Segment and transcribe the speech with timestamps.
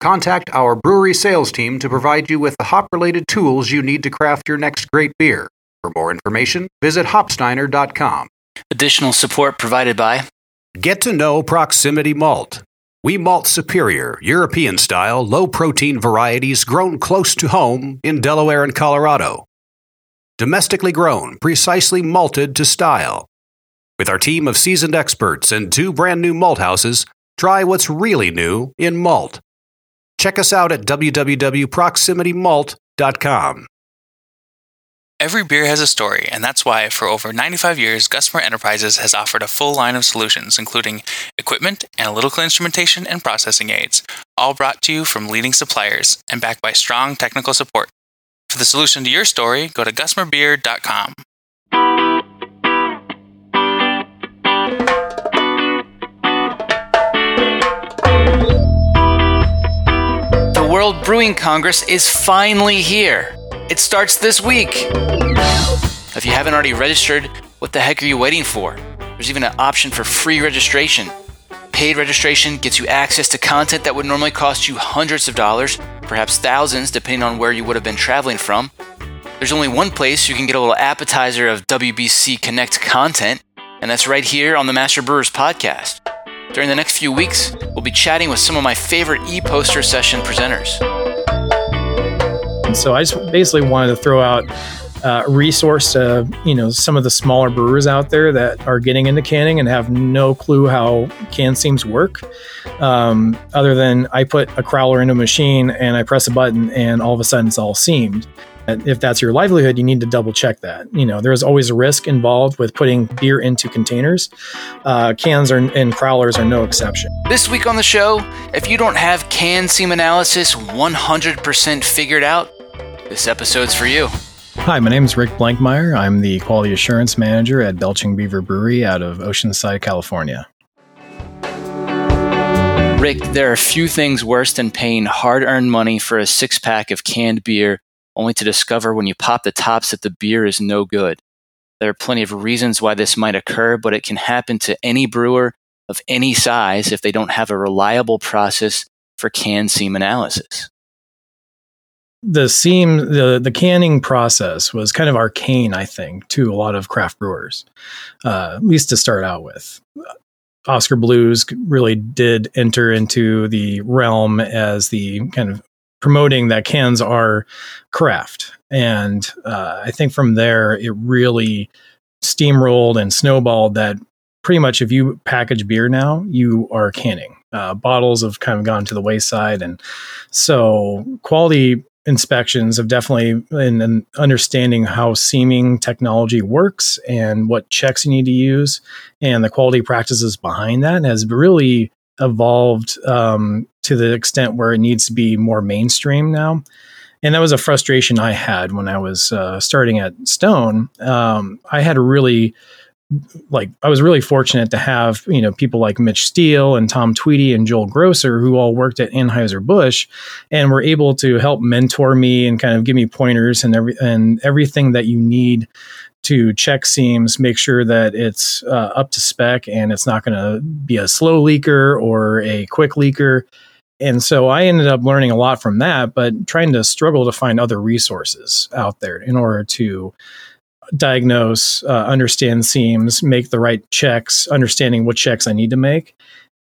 [0.00, 4.02] Contact our brewery sales team to provide you with the hop related tools you need
[4.02, 5.48] to craft your next great beer.
[5.82, 8.28] For more information, visit hopsteiner.com.
[8.70, 10.28] Additional support provided by
[10.80, 12.62] Get to know Proximity Malt.
[13.02, 18.74] We malt superior, European style, low protein varieties grown close to home in Delaware and
[18.74, 19.44] Colorado.
[20.38, 23.26] Domestically grown, precisely malted to style.
[23.98, 28.30] With our team of seasoned experts and two brand new malt houses, try what's really
[28.30, 29.38] new in malt.
[30.24, 33.66] Check us out at www.proximitymalt.com.
[35.20, 39.12] Every beer has a story, and that's why, for over 95 years, Gusmer Enterprises has
[39.12, 41.02] offered a full line of solutions, including
[41.36, 44.02] equipment, analytical instrumentation, and processing aids,
[44.38, 47.90] all brought to you from leading suppliers and backed by strong technical support.
[48.48, 51.12] For the solution to your story, go to gusmerbeer.com.
[60.84, 63.34] World Brewing Congress is finally here.
[63.70, 64.68] It starts this week.
[66.14, 67.24] If you haven't already registered,
[67.58, 68.76] what the heck are you waiting for?
[68.98, 71.08] There's even an option for free registration.
[71.72, 75.78] Paid registration gets you access to content that would normally cost you hundreds of dollars,
[76.02, 78.70] perhaps thousands, depending on where you would have been traveling from.
[79.38, 83.42] There's only one place you can get a little appetizer of WBC Connect content,
[83.80, 86.13] and that's right here on the Master Brewers podcast.
[86.52, 89.82] During the next few weeks, we'll be chatting with some of my favorite e poster
[89.82, 90.78] session presenters.
[92.76, 94.44] So I just basically wanted to throw out
[95.04, 99.06] uh, resource to you know some of the smaller brewers out there that are getting
[99.06, 102.20] into canning and have no clue how can seams work.
[102.80, 106.70] Um, other than I put a crowler into a machine and I press a button
[106.70, 108.26] and all of a sudden it's all seamed
[108.66, 110.86] if that's your livelihood, you need to double check that.
[110.92, 114.30] You know, there's always a risk involved with putting beer into containers.
[114.84, 117.10] Uh, cans are, and crowlers are no exception.
[117.28, 118.20] This week on the show,
[118.54, 122.50] if you don't have can seam analysis 100% figured out,
[123.08, 124.08] this episode's for you.
[124.56, 125.98] Hi, my name is Rick Blankmeyer.
[125.98, 130.46] I'm the quality assurance manager at Belching Beaver Brewery out of Oceanside, California.
[133.00, 136.90] Rick, there are few things worse than paying hard earned money for a six pack
[136.90, 137.82] of canned beer
[138.16, 141.20] only to discover when you pop the tops that the beer is no good.
[141.80, 145.06] There are plenty of reasons why this might occur, but it can happen to any
[145.06, 145.54] brewer
[145.88, 148.86] of any size if they don't have a reliable process
[149.18, 150.70] for can seam analysis.
[152.22, 156.74] The seam, the, the canning process was kind of arcane, I think, to a lot
[156.74, 157.66] of craft brewers,
[158.24, 159.80] uh, at least to start out with.
[160.66, 165.62] Oskar Blues really did enter into the realm as the kind of
[166.04, 167.46] promoting that cans are
[167.90, 168.52] craft.
[168.70, 171.70] And uh, I think from there, it really
[172.22, 173.96] steamrolled and snowballed that
[174.42, 177.38] pretty much if you package beer now, you are canning.
[177.54, 179.62] Uh, bottles have kind of gone to the wayside.
[179.62, 179.80] And
[180.30, 188.04] so quality inspections have definitely in, in, understanding how seaming technology works and what checks
[188.04, 188.82] you need to use
[189.22, 194.78] and the quality practices behind that has really evolved um, to the extent where it
[194.78, 196.62] needs to be more mainstream now.
[197.22, 200.90] And that was a frustration I had when I was uh, starting at Stone.
[201.00, 202.54] Um, I had a really
[203.50, 207.14] like I was really fortunate to have you know people like Mitch Steele and Tom
[207.14, 210.08] Tweedy and Joel Grosser who all worked at Anheuser Busch
[210.50, 213.94] and were able to help mentor me and kind of give me pointers and every
[214.00, 215.68] and everything that you need
[216.24, 220.34] to check seams, make sure that it's uh, up to spec and it's not going
[220.34, 223.42] to be a slow leaker or a quick leaker.
[224.00, 227.32] And so I ended up learning a lot from that, but trying to struggle to
[227.32, 230.12] find other resources out there in order to
[230.96, 236.16] diagnose, uh, understand seams, make the right checks, understanding what checks I need to make.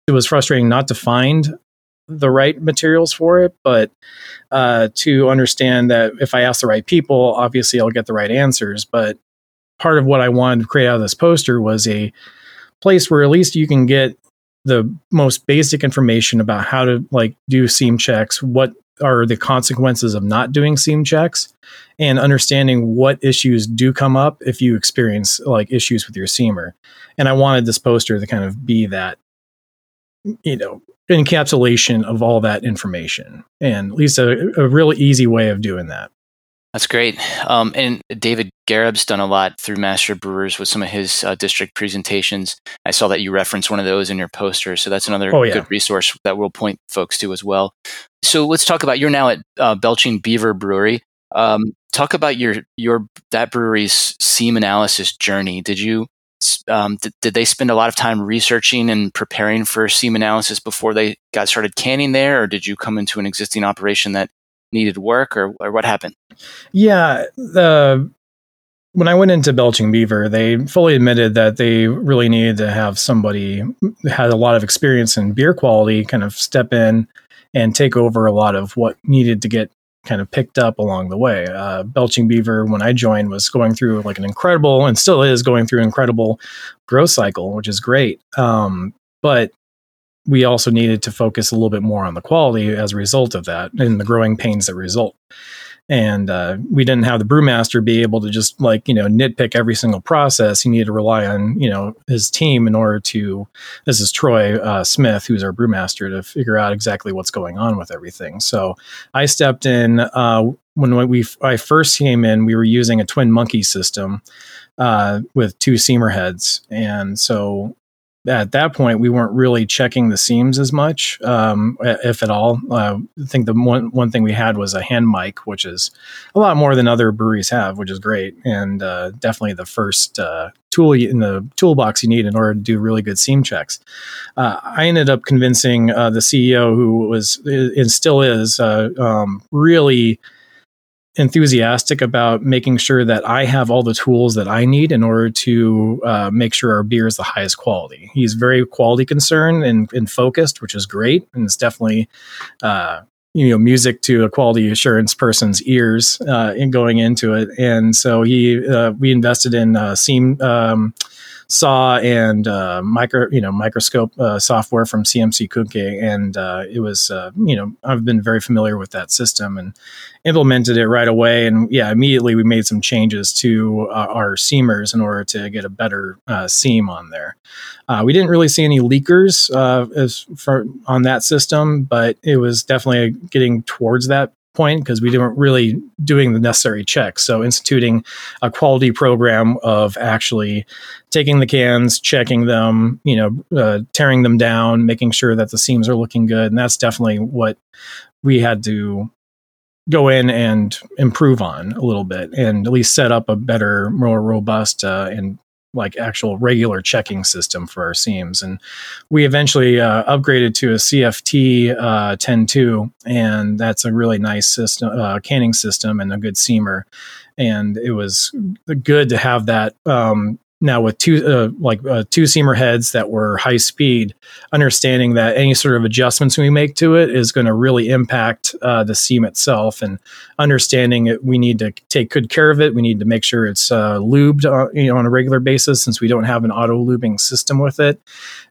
[0.08, 1.60] It was frustrating not to find
[2.08, 3.92] the right materials for it, but
[4.52, 8.32] uh, to understand that if I ask the right people, obviously I'll get the right
[8.32, 8.86] answers.
[8.86, 9.18] But
[9.80, 12.14] part of what I wanted to create out of this poster was a
[12.82, 14.18] place where at least you can get
[14.68, 20.14] the most basic information about how to like do seam checks, what are the consequences
[20.14, 21.54] of not doing seam checks,
[22.00, 26.74] and understanding what issues do come up if you experience like issues with your seamer.
[27.18, 29.18] And I wanted this poster to kind of be that,
[30.44, 35.50] you know, encapsulation of all that information and at least a, a really easy way
[35.50, 36.12] of doing that.
[36.78, 37.20] That's great.
[37.50, 41.34] Um, and David Garab's done a lot through Master Brewers with some of his uh,
[41.34, 42.56] district presentations.
[42.86, 45.42] I saw that you referenced one of those in your poster, so that's another Oh,
[45.42, 45.54] yeah.
[45.54, 47.74] good resource that we'll point folks to as well.
[48.22, 51.02] So let's talk about you're now at uh, Belching Beaver Brewery.
[51.34, 55.64] Um, talk about your your that brewery's seam analysis journey.
[55.64, 56.06] Did you
[56.68, 60.60] um, did, did they spend a lot of time researching and preparing for seam analysis
[60.60, 64.30] before they got started canning there, or did you come into an existing operation that
[64.72, 66.16] needed work, or, or what happened?
[66.72, 68.10] Yeah, the
[68.94, 72.98] when I went into Belching Beaver, they fully admitted that they really needed to have
[72.98, 73.62] somebody
[74.10, 77.08] had a lot of experience in beer quality kind of step in
[77.54, 79.72] and take over a lot of what needed to get
[80.06, 81.46] kind of picked up along the way.
[81.46, 85.44] Uh, Belching Beaver, when I joined, was going through like an incredible and still is
[85.44, 86.40] going through an incredible
[86.88, 88.20] growth cycle, which is great.
[88.36, 89.52] Um, but
[90.28, 93.34] we also needed to focus a little bit more on the quality as a result
[93.34, 95.16] of that and the growing pains that result.
[95.90, 99.56] And uh, we didn't have the brewmaster be able to just like you know nitpick
[99.56, 100.62] every single process.
[100.62, 103.48] He needed to rely on you know his team in order to
[103.86, 107.78] this is troy uh, smith who's our brewmaster to figure out exactly what's going on
[107.78, 108.42] with everything.
[108.42, 108.76] So
[109.14, 113.32] i stepped in uh, when we i first came in we were using a twin
[113.32, 114.22] monkey system
[114.78, 116.62] uh, with two seamer heads.
[116.70, 117.76] And so
[118.28, 122.60] at that point we weren't really checking the seams as much um, if at all.
[122.70, 125.92] Uh, i think the one, one thing we had was a hand mic which is
[126.36, 128.36] a lot more than other breweries have which is great.
[128.44, 132.60] And uh, definitely the first uh, tool in the toolbox you need in order to
[132.60, 133.80] do really good seam checks.
[134.36, 139.42] Uh, i ended up convincing uh, the ceo who was and still is uh, um,
[139.52, 140.20] really
[141.18, 145.30] enthusiastic about making sure that I have all the tools that I need in order
[145.30, 148.10] to uh, make sure our beer is the highest quality.
[148.14, 152.08] He's very quality concerned and, and focused, which is great, and it's definitely
[152.62, 153.02] uh,
[153.34, 157.50] you know music to a quality assurance person's ears uh, in going into it.
[157.58, 160.40] And so he uh, we invested in uh, Seam.
[160.42, 160.94] Um,
[161.48, 166.80] saw and uh, micro you know microscope uh, software from CMC Kuhnke, and uh, it
[166.80, 169.74] was uh, you know I've been very familiar with that system and
[170.26, 171.48] implemented it right away.
[171.48, 175.64] And yeah, immediately we made some changes to uh, our seamers in order to get
[175.64, 177.38] a better uh, seam on there.
[178.04, 179.50] We didn't really see any leakers
[179.96, 185.16] as for on that system, but it was definitely getting towards that point because we
[185.18, 187.24] weren't really doing the necessary checks.
[187.24, 188.04] So instituting
[188.42, 190.66] a quality program of actually
[191.12, 195.58] taking the cans, checking them, you know, uh, tearing them down, making sure that the
[195.58, 197.58] seams are looking good, and that's definitely what
[198.24, 199.10] we had to
[199.90, 203.90] go in and improve on a little bit and at least set up a better
[203.92, 205.40] more robust uh, and
[205.74, 208.42] like actual regular checking system for our seams.
[208.42, 208.60] And
[209.10, 214.90] we eventually uh, upgraded to a cft uh, 10.2 and that's a really nice system
[214.90, 216.84] uh, canning system and a good seamer.
[217.38, 218.34] And it was
[218.84, 223.10] good to have that um, now with two uh, like uh, two seamer heads that
[223.10, 224.16] were high speed
[224.52, 228.56] understanding that any sort of adjustments we make to it is going to really impact
[228.64, 230.00] uh, the seam itself and
[230.40, 232.74] understanding it we need to take good care of it.
[232.74, 235.84] We need to make sure it's uh, lubed uh, you know on a regular basis
[235.84, 238.02] since we don't have an auto lubing system with it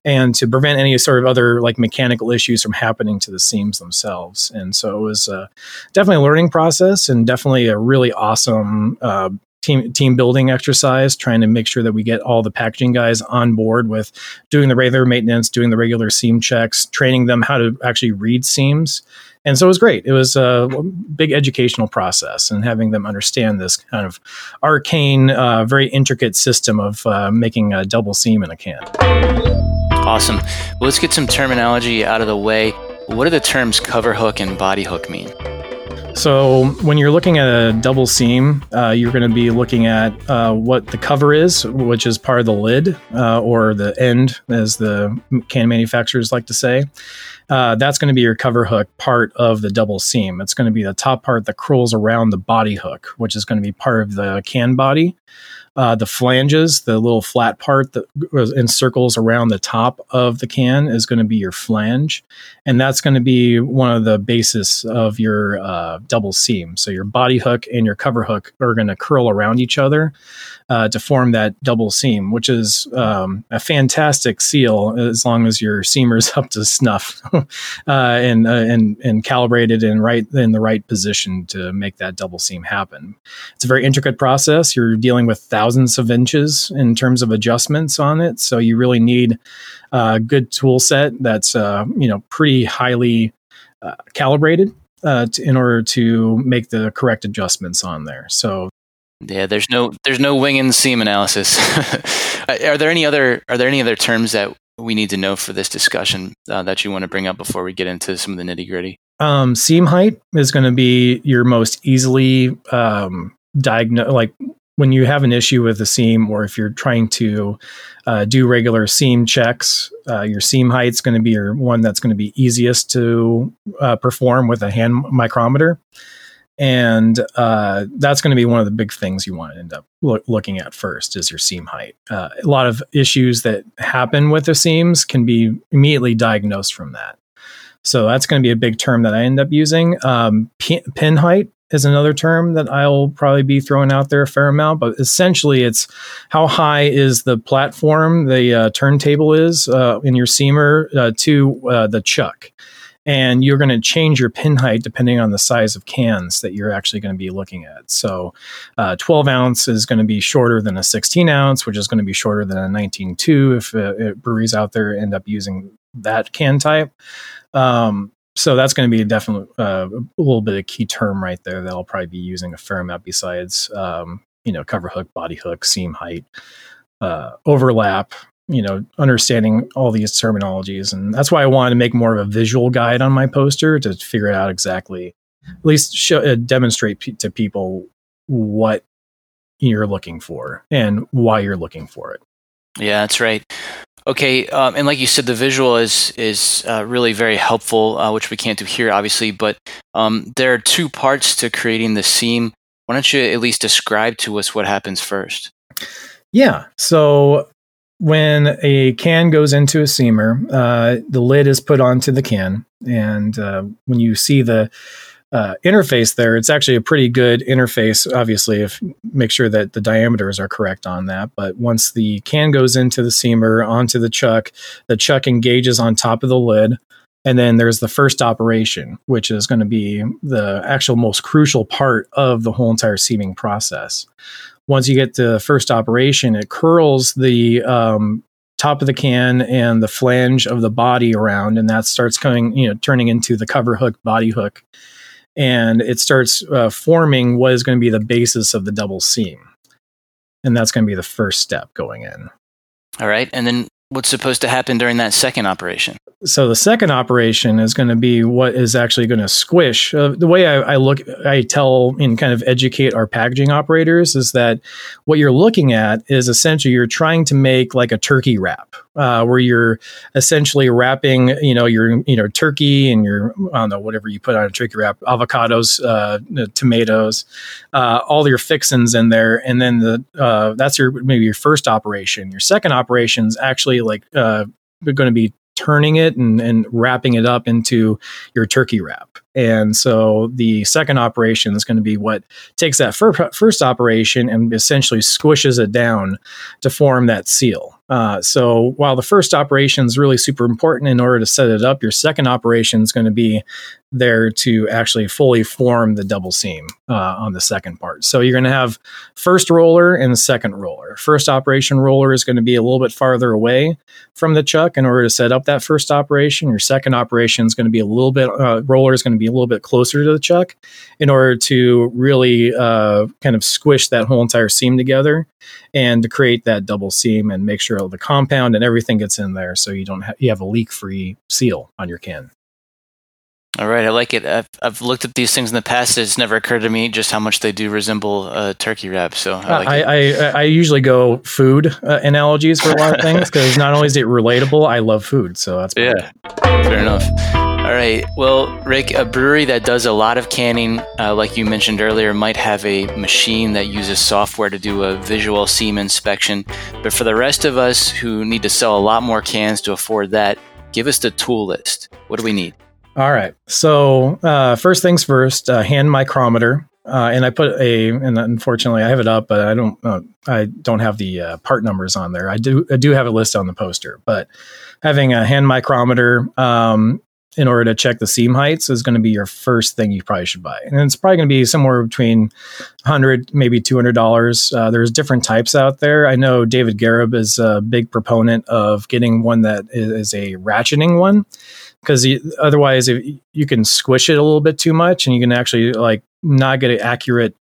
[0.05, 3.81] and to prevent any sort of other like mechanical issues from happening to the seams
[3.81, 4.51] themselves.
[4.53, 5.49] And so it was uh,
[5.93, 9.31] definitely a learning process and definitely a really awesome uh,
[9.63, 13.21] team team building exercise, trying to make sure that we get all the packaging guys
[13.23, 14.13] on board with
[14.51, 18.45] doing the regular maintenance, doing the regular seam checks, training them how to actually read
[18.45, 19.03] seams.
[19.45, 20.05] And so it was great.
[20.05, 20.69] It was a
[21.15, 24.19] big educational process and having them understand this kind of
[24.63, 28.81] arcane, uh, very intricate system of uh, making a double seam in a can.
[29.93, 30.37] Awesome.
[30.37, 32.73] Well, let's get some terminology out of the way.
[33.07, 35.33] What do the terms cover hook and body hook mean?
[36.17, 40.31] So when you're looking at a double seam, uh, you're going to be looking at
[40.31, 44.41] uh, what the cover is, which is part of the lid uh, or the end,
[44.49, 46.85] as the can manufacturers like to say.
[47.51, 50.41] Uh, that's going to be your cover hook part of the double seam.
[50.41, 53.45] It's going to be the top part that curls around the body hook, which is
[53.45, 55.15] going to be part of the can body.
[55.77, 60.39] Uh, the flanges, the little flat part that goes in circles around the top of
[60.39, 62.25] the can, is going to be your flange,
[62.65, 66.77] and that's going to be one of the basis of your uh, double seam.
[66.77, 70.13] So your body hook and your cover hook are going to curl around each other
[70.69, 75.61] uh, to form that double seam, which is um, a fantastic seal as long as
[75.61, 77.45] your seamer's up to snuff uh,
[77.87, 82.39] and uh, and and calibrated and right in the right position to make that double
[82.39, 83.15] seam happen.
[83.55, 84.75] It's a very intricate process.
[84.75, 89.01] You're dealing with thousands of inches in terms of adjustments on it, so you really
[89.01, 89.39] need
[89.93, 93.33] a good tool set that's uh, you know pretty highly
[93.83, 98.27] uh, calibrated uh, to, in order to make the correct adjustments on there.
[98.29, 98.71] So
[99.21, 101.59] yeah, there's no there's no wing and seam analysis.
[102.49, 105.53] are there any other are there any other terms that we need to know for
[105.53, 108.39] this discussion uh, that you want to bring up before we get into some of
[108.39, 108.99] the nitty gritty?
[109.19, 114.13] Um, seam height is going to be your most easily um, diagnose.
[114.13, 114.35] Like
[114.77, 117.59] when you have an issue with a seam, or if you're trying to
[118.07, 121.81] uh, do regular seam checks, uh, your seam height is going to be your one
[121.81, 125.81] that's going to be easiest to uh, perform with a hand micrometer.
[126.59, 129.75] And uh, that's going to be one of the big things you want to end
[129.75, 131.97] up lo- looking at first is your seam height.
[132.09, 136.93] Uh, a lot of issues that happen with the seams can be immediately diagnosed from
[136.93, 137.19] that.
[137.83, 139.97] So that's going to be a big term that i end up using.
[140.05, 144.49] Um, pin height is another term that i'll probably be throwing out there a fair
[144.49, 145.89] amount but essentially it's
[146.29, 151.61] how high is the platform the uh, turntable is uh, in your seamer uh, to
[151.69, 152.53] uh, the chuck
[153.07, 156.53] and you're going to change your pin height depending on the size of cans that
[156.53, 157.89] you're actually going to be looking at.
[157.89, 158.35] So,
[158.77, 161.99] uh, 12 ounce is going to be shorter than a 16 ounce, which is going
[161.99, 166.33] to be shorter than a 19.2 if uh, breweries out there end up using that
[166.33, 166.93] can type.
[167.55, 171.43] Um, so that's going to be definitely uh, a little bit of key term right
[171.45, 175.13] there that I'll probably be using a fair amount besides, um, you know, cover hook,
[175.15, 176.25] body hook, seam height,
[177.01, 178.13] uh, overlap,
[178.49, 180.93] you know understanding all these terminologies.
[180.93, 183.79] And that's why i wanted to make more of a visual guide on my poster
[183.81, 185.15] to figure out exactly
[185.49, 187.87] at least show, uh, demonstrate p- to people
[188.27, 188.85] what
[189.59, 192.21] you're looking for and why you're looking for it.
[192.79, 193.45] Yeah that's right
[194.07, 198.13] okay um, and like you said the visual is is uh, really very helpful uh,
[198.13, 199.57] which we can't do here obviously but
[199.95, 202.53] um, there are two parts to creating the seam
[202.87, 205.51] why don't you at least describe to us what happens first?
[206.33, 207.49] Yeah so
[207.99, 212.67] when a can goes into a seamer, uh, the lid is put onto the can,
[212.87, 214.71] and uh, when you see the
[215.33, 218.11] uh, interface there, it's actually a pretty good interface.
[218.13, 218.81] Obviously, if
[219.13, 221.31] make sure that the diameters are correct on that.
[221.37, 224.53] But once the can goes into the seamer onto the chuck,
[224.87, 226.75] the chuck engages on top of the lid.
[227.25, 231.65] And then there's the first operation, which is going to be the actual most crucial
[231.65, 234.07] part of the whole entire seaming process
[234.69, 238.23] once you get the first operation, it curls the um,
[238.59, 242.57] top of the can and the flange of the body around, and that starts coming,
[242.57, 244.65] you know, turning into the cover hook, body hook,
[245.37, 249.01] and it starts uh, forming what is going to be the basis of the double
[249.01, 249.39] seam,
[250.45, 252.31] and that's going to be the first step going in.
[253.01, 255.97] All right, and then what's supposed to happen during that second operation?
[256.25, 259.93] so the second operation is going to be what is actually going to squish.
[259.93, 264.17] Uh, the way I, I, look, I tell and kind of educate our packaging operators
[264.17, 264.61] is that
[265.05, 269.25] what you're looking at is essentially you're trying to make like a turkey wrap, uh,
[269.25, 269.79] where you're
[270.15, 274.19] essentially wrapping, you know, your you know turkey and your I don't know whatever you
[274.19, 276.19] put on a turkey wrap, avocados, uh,
[276.55, 277.27] tomatoes,
[277.75, 281.69] uh, all your fixins in there, and then the uh, that's your maybe your first
[281.69, 282.31] operation.
[282.31, 284.45] Your second operation is actually like uh,
[284.85, 287.99] we're going to be turning it and, and wrapping it up into
[288.35, 289.19] your turkey wrap.
[289.35, 292.25] And so the second operation is going to be what
[292.57, 296.19] takes that fir- first operation and essentially squishes it down
[296.61, 297.76] to form that seal.
[297.89, 301.63] Uh, so while the first operation is really super important in order to set it
[301.63, 303.43] up, your second operation is going to be
[303.93, 308.05] there to actually fully form the double seam uh, on the second part.
[308.05, 308.79] So you're going to have
[309.15, 310.97] first roller and second roller.
[310.97, 313.79] First operation roller is going to be a little bit farther away
[314.15, 316.49] from the chuck in order to set up that first operation.
[316.49, 319.19] Your second operation is going to be a little bit uh, roller is going to
[319.19, 320.57] be a little bit closer to the chuck
[320.99, 325.29] in order to really uh, kind of squish that whole entire seam together
[325.77, 329.35] and to create that double seam and make sure the compound and everything gets in
[329.35, 332.31] there so you don't ha- you have a leak free seal on your can.
[333.59, 334.25] All right, I like it.
[334.25, 335.97] I've, I've looked at these things in the past.
[335.97, 339.15] It's never occurred to me just how much they do resemble a turkey wrap.
[339.15, 343.01] So I, like I, I, I, usually go food uh, analogies for a lot of
[343.03, 345.39] things because not only is it relatable, I love food.
[345.39, 346.11] So that's yeah,
[346.43, 347.46] fair enough.
[347.67, 348.05] All right.
[348.17, 352.15] Well, Rick, a brewery that does a lot of canning, uh, like you mentioned earlier,
[352.15, 356.45] might have a machine that uses software to do a visual seam inspection.
[356.85, 359.73] But for the rest of us who need to sell a lot more cans to
[359.73, 360.39] afford that,
[360.71, 361.89] give us the tool list.
[362.07, 362.55] What do we need?
[362.95, 363.35] All right.
[363.49, 366.69] So uh, first things first, uh, hand micrometer.
[366.85, 370.03] Uh, and I put a, and unfortunately I have it up, but I don't, uh,
[370.29, 372.31] I don't have the uh, part numbers on there.
[372.31, 374.29] I do, I do have a list on the poster, but
[374.85, 377.03] having a hand micrometer um,
[377.37, 380.03] in order to check the seam heights is going to be your first thing you
[380.03, 382.31] probably should buy, and it's probably going to be somewhere between
[382.85, 384.53] 100 maybe 200 dollars.
[384.53, 386.07] Uh, there's different types out there.
[386.07, 390.99] I know David Gareb is a big proponent of getting one that is a ratcheting
[390.99, 391.27] one
[391.81, 392.07] because
[392.39, 396.03] otherwise you can squish it a little bit too much and you can actually like
[396.23, 397.37] not get an accurate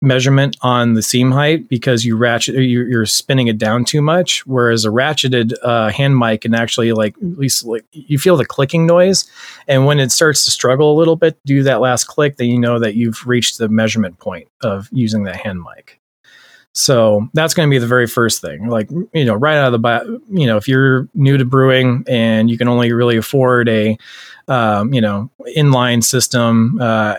[0.00, 4.84] measurement on the seam height because you ratchet you're spinning it down too much whereas
[4.84, 8.86] a ratcheted uh, hand mic can actually like at least like you feel the clicking
[8.86, 9.28] noise.
[9.66, 12.60] And when it starts to struggle a little bit do that last click then you
[12.60, 16.00] know that you've reached the measurement point of using that hand mic.
[16.74, 18.68] So that's going to be the very first thing.
[18.68, 22.04] Like you know right out of the bat you know if you're new to brewing
[22.06, 23.98] and you can only really afford a
[24.46, 27.16] um, you know inline system uh,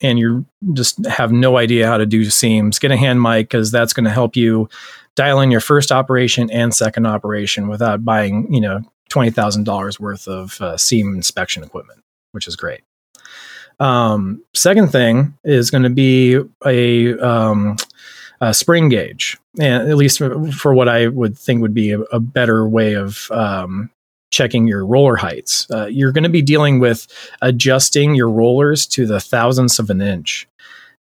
[0.00, 3.70] and you just have no idea how to do seams, get a hand mic because
[3.70, 4.68] that's going to help you
[5.14, 9.98] dial in your first operation and second operation without buying, you know, twenty thousand dollars
[9.98, 12.00] worth of uh, seam inspection equipment,
[12.32, 12.82] which is great.
[13.78, 17.76] Um, second thing is going to be a, um,
[18.40, 22.00] a, spring gauge, and at least for, for, what I would think would be a,
[22.00, 23.90] a better way of um,
[24.30, 25.66] checking your roller heights.
[25.70, 27.06] Uh, you're going to be dealing with
[27.42, 30.48] adjusting your rollers to the thousandths of an inch,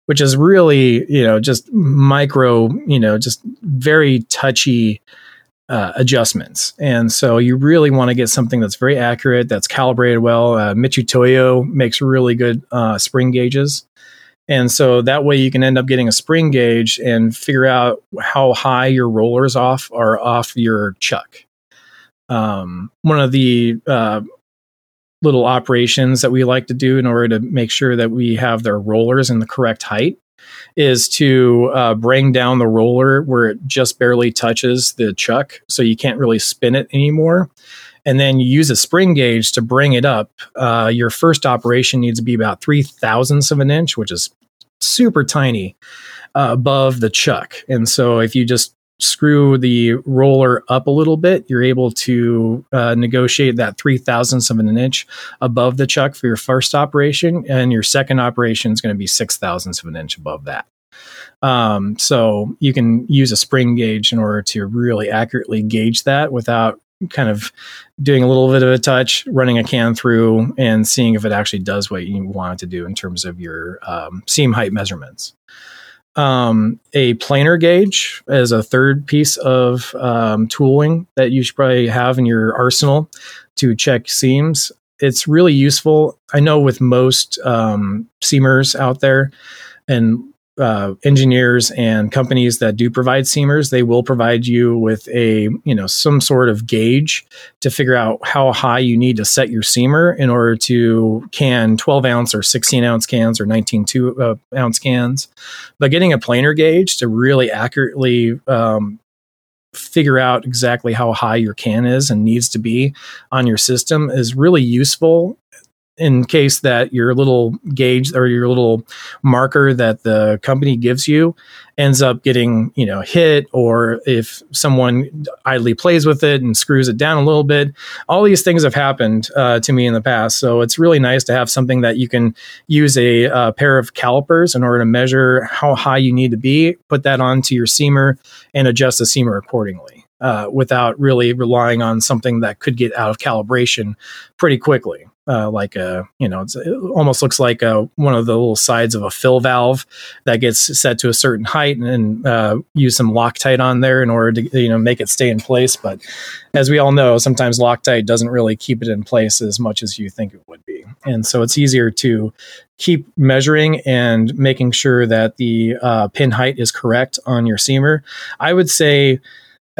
[0.07, 5.00] which is really, you know, just micro, you know, just very touchy
[5.69, 6.73] uh, adjustments.
[6.81, 10.55] And so you really want to get something that's very accurate, that's calibrated well.
[10.55, 13.87] Uh, Mitutoyo makes really good uh, spring gauges.
[14.49, 18.03] And so that way you can end up getting a spring gauge and figure out
[18.21, 21.45] how high your rollers off are off your chuck
[22.31, 24.23] um, one of the uh,
[25.23, 28.63] little operations that we like to do in order to make sure that we have
[28.63, 30.19] their rollers in the correct height
[30.77, 35.83] is to uh, bring down the roller where it just barely touches the chuck so
[35.83, 37.51] you can't really spin it anymore.
[38.07, 40.31] And then you use a spring gauge to bring it up.
[40.57, 44.31] Uh, your first operation needs to be about three thousandths of an inch which is
[44.81, 45.76] super tiny
[46.35, 47.57] uh, above the chuck.
[47.69, 52.65] And so if you just screw the roller up a little bit, you're able to
[52.73, 55.06] uh, negotiate that three thousandths of an inch
[55.41, 59.06] above the chuck for your first operation, and your second operation is going to be
[59.06, 60.67] six thousandths of an inch above that.
[61.43, 66.32] Um, so you can use a spring gauge in order to really accurately gauge that
[66.32, 67.50] without kind of
[68.02, 71.32] doing a little bit of a touch, running a can through, and seeing if it
[71.32, 74.73] actually does what you want it to do in terms of your um, seam height
[74.73, 75.34] measurements
[76.21, 81.89] um, a planer gauge as a third piece of um, tooling that you should probably
[81.89, 83.11] have in your arsenal
[83.56, 84.71] to check seams.
[84.99, 86.19] It's really useful.
[86.35, 89.30] I know with most um, seamers out there,
[89.89, 90.23] and
[90.61, 95.75] uh, engineers and companies that do provide seamers, they will provide you with a you
[95.75, 97.27] know some sort of gauge
[97.61, 101.77] to figure out how high you need to set your seamer in order to can
[101.77, 105.29] 12 ounce or 16 ounce cans or 19 two, uh, ounce cans.
[105.79, 109.01] But getting a planer gauge to really accurately um,
[109.73, 112.95] figure out exactly how high your can is and needs to be
[113.31, 115.37] on your system is really useful
[116.00, 118.84] in case that your little gauge or your little
[119.23, 121.36] marker that the company gives you
[121.78, 126.89] ends up getting you know hit or if someone idly plays with it and screws
[126.89, 127.73] it down a little bit
[128.08, 130.39] all these things have happened uh, to me in the past.
[130.39, 132.34] So it's really nice to have something that you can
[132.67, 136.36] use a, a pair of calipers in order to measure how high you need to
[136.36, 138.19] be put that onto your seamer
[138.54, 143.11] and adjust the seamer accordingly uh, without really relying on something that could get out
[143.11, 143.95] of calibration
[144.37, 145.06] pretty quickly.
[145.28, 148.97] Uh, like a you know it almost looks like a, one of the little sides
[148.97, 149.87] of a fill valve
[150.25, 154.11] that gets set to a certain height and uh, use some loctite on there in
[154.11, 155.76] order to you know make it stay in place.
[155.76, 156.00] But
[156.54, 159.99] as we all know sometimes loctite doesn't really keep it in place as much as
[159.99, 160.85] you think it would be.
[161.04, 162.33] And so it's easier to
[162.78, 168.00] keep measuring and making sure that the uh, pin height is correct on your seamer.
[168.41, 169.21] I would say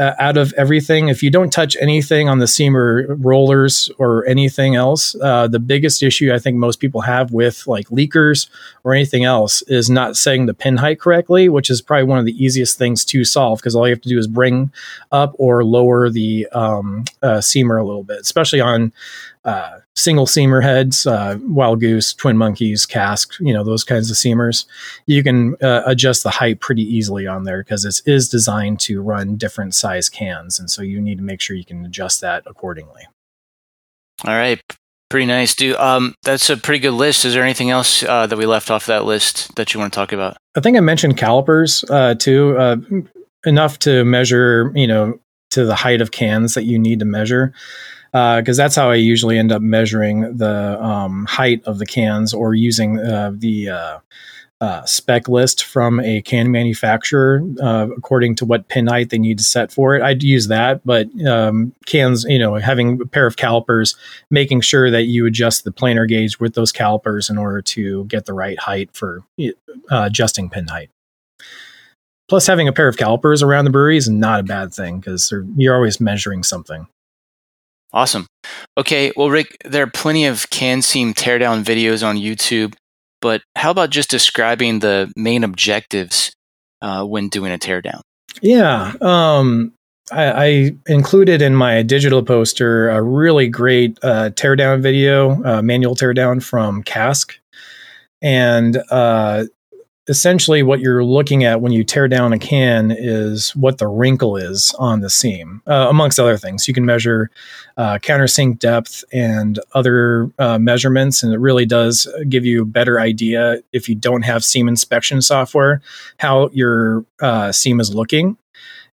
[0.01, 1.09] uh, out of everything.
[1.09, 6.03] If you don't touch anything on the seamer rollers or anything else, uh, the biggest
[6.03, 8.49] issue I think most people have with like leakers
[8.83, 12.25] or anything else is not setting the pin height correctly, which is probably one of
[12.25, 14.73] the easiest things to solve because all you have to do is bring
[15.13, 18.93] up or lower the um, uh, seamer a little bit, especially on
[19.45, 24.17] uh, single seamer heads, uh, wild goose, twin monkeys, cask, you know, those kinds of
[24.17, 24.67] seamers.
[25.07, 29.01] You can uh, adjust the height pretty easily on there because it is designed to
[29.01, 30.59] run different size cans.
[30.59, 33.07] And so you need to make sure you can adjust that accordingly.
[34.25, 34.61] All right.
[35.09, 35.77] Pretty nice, dude.
[35.77, 37.25] Um, that's a pretty good list.
[37.25, 39.97] Is there anything else uh, that we left off that list that you want to
[39.97, 40.37] talk about?
[40.55, 42.77] I think I mentioned calipers uh, too, uh,
[43.45, 45.19] enough to measure, you know,
[45.51, 47.53] to the height of cans that you need to measure
[48.13, 52.35] because uh, that's how I usually end up measuring the um, height of the cans
[52.35, 53.99] or using uh, the uh,
[54.61, 59.39] uh spec list from a can manufacturer uh, according to what pin height they need
[59.39, 60.03] to set for it.
[60.03, 63.95] I'd use that, but um, cans, you know, having a pair of calipers,
[64.29, 68.27] making sure that you adjust the planer gauge with those calipers in order to get
[68.27, 70.91] the right height for uh, adjusting pin height.
[72.29, 75.33] Plus, having a pair of calipers around the brewery is not a bad thing because
[75.57, 76.87] you're always measuring something.
[77.93, 78.27] Awesome.
[78.79, 82.75] Okay, well, Rick, there are plenty of can seam teardown videos on YouTube,
[83.21, 86.33] but how about just describing the main objectives
[86.81, 88.01] uh, when doing a teardown?
[88.43, 89.73] Yeah, um,
[90.13, 95.97] I, I, included in my digital poster a really great uh, teardown video, uh, manual
[95.97, 97.35] teardown from Cask,
[98.23, 99.45] and uh,
[100.11, 104.37] essentially what you're looking at when you tear down a can is what the wrinkle
[104.37, 106.67] is on the seam, uh, amongst other things.
[106.67, 107.31] You can measure
[107.77, 112.99] uh, countersink depth and other uh, measurements, and it really does give you a better
[113.01, 115.81] idea if you don't have seam inspection software
[116.19, 118.37] how your uh, seam is looking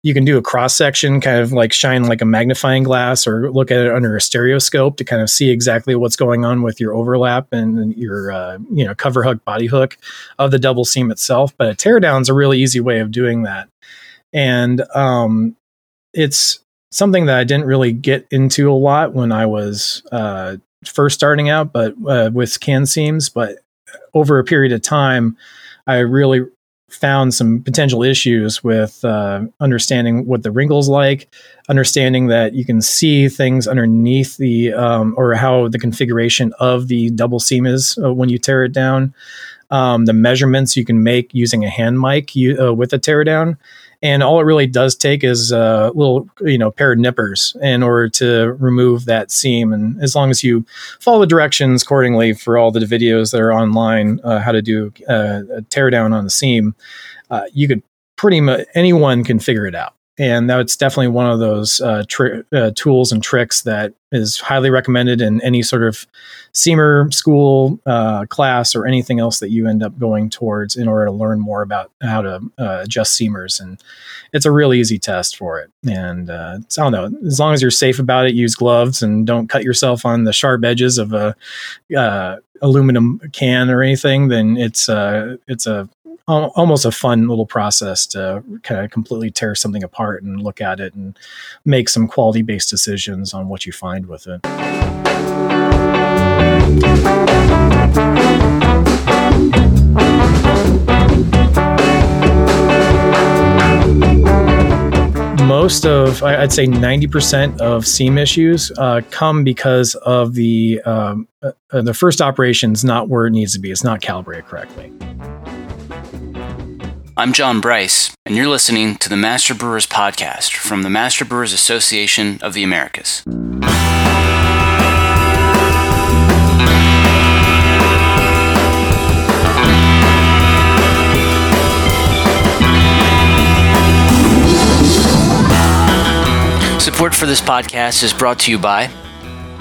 [0.05, 3.51] you can do a cross section, kind of like shine like a magnifying glass or
[3.51, 6.79] look at it under a stereoscope to kind of see exactly what's going on with
[6.79, 9.97] your overlap and your uh, you know cover hook body hook
[10.37, 11.57] of the double seam itself.
[11.57, 13.67] But a teardown is a really easy way of doing that,
[14.31, 15.55] and um,
[16.13, 16.59] it's
[16.91, 21.49] something that I didn't really get into a lot when I was uh, first starting
[21.49, 23.29] out, but uh, with can seams.
[23.29, 23.57] But
[24.13, 25.35] over a period of time,
[25.87, 26.41] I really
[26.89, 31.33] found some potential issues with uh, understanding what the wrinkles like,
[31.67, 37.09] understanding that you can see things underneath the um, or how the configuration of the
[37.11, 39.13] double seam is uh, when you tear it down,
[39.71, 43.57] um, the measurements you can make using a hand mic you, uh, with a teardown,
[44.05, 47.81] and all it really does take is a little you know pair of nippers in
[47.81, 49.73] order to remove that seam.
[49.73, 50.63] And as long as you
[50.99, 54.93] follow the directions accordingly for all the videos that are online uh, how to do
[55.09, 56.75] uh, a teardown on the seam
[57.31, 57.81] uh, you could
[58.15, 62.41] pretty much anyone can figure it out and that's definitely one of those uh, tri-
[62.53, 66.07] uh, tools and tricks that is highly recommended in any sort of
[66.53, 71.07] seamer school uh, class or anything else that you end up going towards in order
[71.07, 73.59] to learn more about how to uh, adjust seamers.
[73.59, 73.83] And
[74.31, 75.69] it's a really easy test for it.
[75.85, 77.27] And uh, i don't know.
[77.27, 80.33] As long as you're safe about it use gloves and don't cut yourself on the
[80.33, 81.35] sharp edges of a
[81.97, 85.89] uh, aluminum can or anything then it's it's a
[86.27, 90.79] almost a fun little process to kind of completely tear something apart and look at
[90.79, 91.17] it and
[91.65, 94.41] make some quality based decisions on what you find with it.
[105.45, 111.51] most of i'd say 90% of seam issues uh, come because of the um, uh,
[111.81, 114.91] the first operation is not where it needs to be it's not calibrated correctly
[117.17, 121.53] I'm John Bryce, and you're listening to the Master Brewers Podcast from the Master Brewers
[121.53, 123.23] Association of the Americas.
[136.83, 138.91] Support for this podcast is brought to you by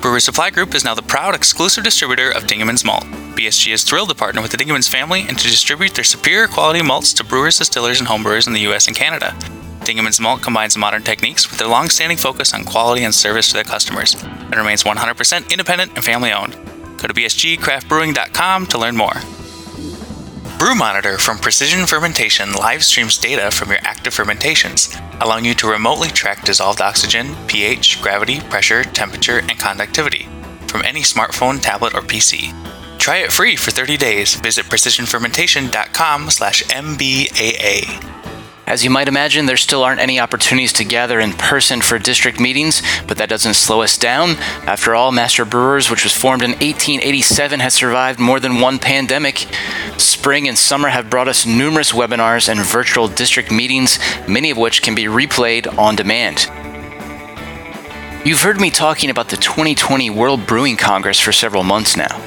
[0.00, 3.02] Brewer Supply Group is now the proud exclusive distributor of Dingemans Malt.
[3.34, 6.82] BSG is thrilled to partner with the Dingemans family and to distribute their superior quality
[6.82, 9.34] malts to brewers, distillers, and homebrewers in the US and Canada.
[9.80, 13.64] Dingemans Malt combines modern techniques with their long-standing focus on quality and service to their
[13.64, 16.52] customers, and remains 100% independent and family-owned.
[16.96, 19.14] Go to bsgcraftbrewing.com to learn more.
[20.58, 24.88] Brew Monitor from Precision Fermentation live streams data from your active fermentations,
[25.20, 30.28] allowing you to remotely track dissolved oxygen, pH, gravity, pressure, temperature, and conductivity.
[30.68, 32.52] from any smartphone, tablet, or PC.
[32.98, 34.34] Try it free for 30 days.
[34.34, 38.37] Visit precisionfermentation.com slash MBAA.
[38.68, 42.38] As you might imagine, there still aren't any opportunities to gather in person for district
[42.38, 44.32] meetings, but that doesn't slow us down.
[44.66, 49.46] After all, Master Brewers, which was formed in 1887, has survived more than one pandemic.
[49.96, 54.82] Spring and summer have brought us numerous webinars and virtual district meetings, many of which
[54.82, 56.46] can be replayed on demand.
[58.26, 62.20] You've heard me talking about the 2020 World Brewing Congress for several months now.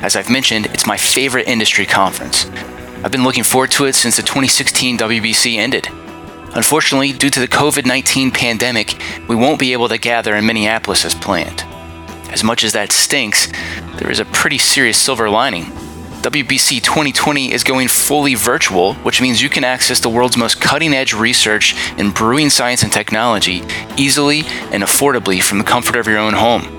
[0.00, 2.48] As I've mentioned, it's my favorite industry conference.
[3.04, 5.86] I've been looking forward to it since the 2016 WBC ended.
[6.54, 11.04] Unfortunately, due to the COVID 19 pandemic, we won't be able to gather in Minneapolis
[11.04, 11.62] as planned.
[12.32, 13.52] As much as that stinks,
[13.98, 15.66] there is a pretty serious silver lining.
[16.22, 20.92] WBC 2020 is going fully virtual, which means you can access the world's most cutting
[20.92, 23.62] edge research in brewing science and technology
[23.96, 24.40] easily
[24.72, 26.77] and affordably from the comfort of your own home.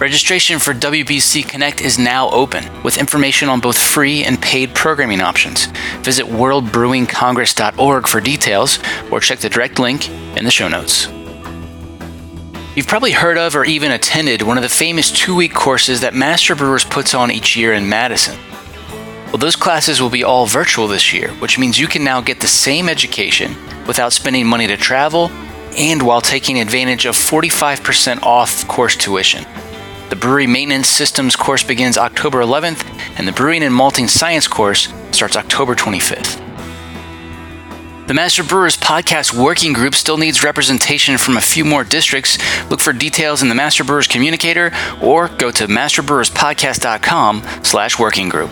[0.00, 5.20] Registration for WBC Connect is now open, with information on both free and paid programming
[5.20, 5.66] options.
[6.00, 8.78] Visit worldbrewingcongress.org for details,
[9.12, 10.08] or check the direct link
[10.38, 11.08] in the show notes.
[12.74, 16.14] You've probably heard of or even attended one of the famous two week courses that
[16.14, 18.38] Master Brewers puts on each year in Madison.
[19.26, 22.40] Well, those classes will be all virtual this year, which means you can now get
[22.40, 23.54] the same education
[23.86, 25.30] without spending money to travel
[25.76, 29.44] and while taking advantage of 45% off course tuition.
[30.10, 32.84] The Brewery Maintenance Systems course begins October 11th,
[33.16, 36.36] and the Brewing and Malting Science course starts October 25th.
[38.08, 42.38] The Master Brewers Podcast Working Group still needs representation from a few more districts.
[42.68, 48.50] Look for details in the Master Brewers Communicator or go to masterbrewerspodcast.com slash working group.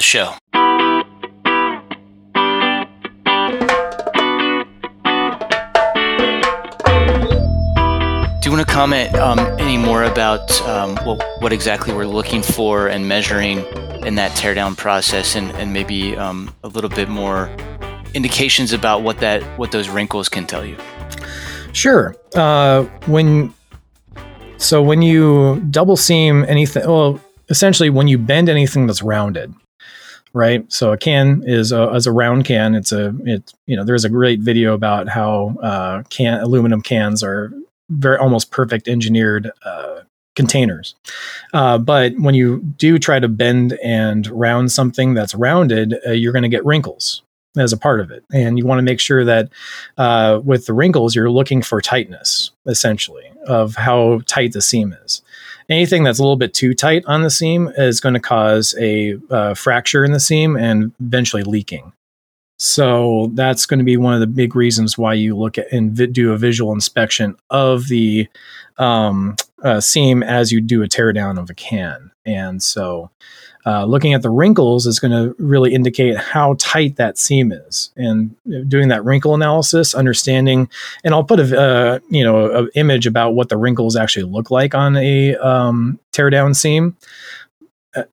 [0.00, 0.34] The show.
[8.40, 12.42] Do you want to comment um, any more about um, what, what exactly we're looking
[12.42, 13.58] for and measuring
[14.06, 17.54] in that teardown process, and, and maybe um, a little bit more
[18.14, 20.76] indications about what that what those wrinkles can tell you?
[21.72, 22.16] Sure.
[22.34, 23.52] Uh, when
[24.56, 29.54] so when you double seam anything, well, essentially when you bend anything that's rounded,
[30.32, 30.70] right?
[30.72, 32.74] So a can is a, a round can.
[32.74, 37.22] It's a it you know there's a great video about how uh, can aluminum cans
[37.22, 37.52] are
[37.90, 40.00] very almost perfect engineered uh,
[40.36, 40.94] containers.
[41.52, 46.32] Uh, but when you do try to bend and round something that's rounded, uh, you're
[46.32, 47.22] going to get wrinkles
[47.58, 48.24] as a part of it.
[48.32, 49.50] And you want to make sure that
[49.98, 55.22] uh, with the wrinkles, you're looking for tightness, essentially, of how tight the seam is
[55.70, 59.16] anything that's a little bit too tight on the seam is going to cause a
[59.30, 61.92] uh, fracture in the seam and eventually leaking.
[62.58, 65.92] So that's going to be one of the big reasons why you look at and
[65.92, 68.28] vi- do a visual inspection of the
[68.76, 72.10] um, uh, seam as you do a teardown of a can.
[72.26, 73.10] And so
[73.66, 77.90] uh, looking at the wrinkles is going to really indicate how tight that seam is.
[77.96, 78.34] And
[78.68, 80.68] doing that wrinkle analysis understanding
[81.04, 84.50] and i'll put a uh, you know an image about what the wrinkles actually look
[84.50, 86.96] like on a um, teardown seam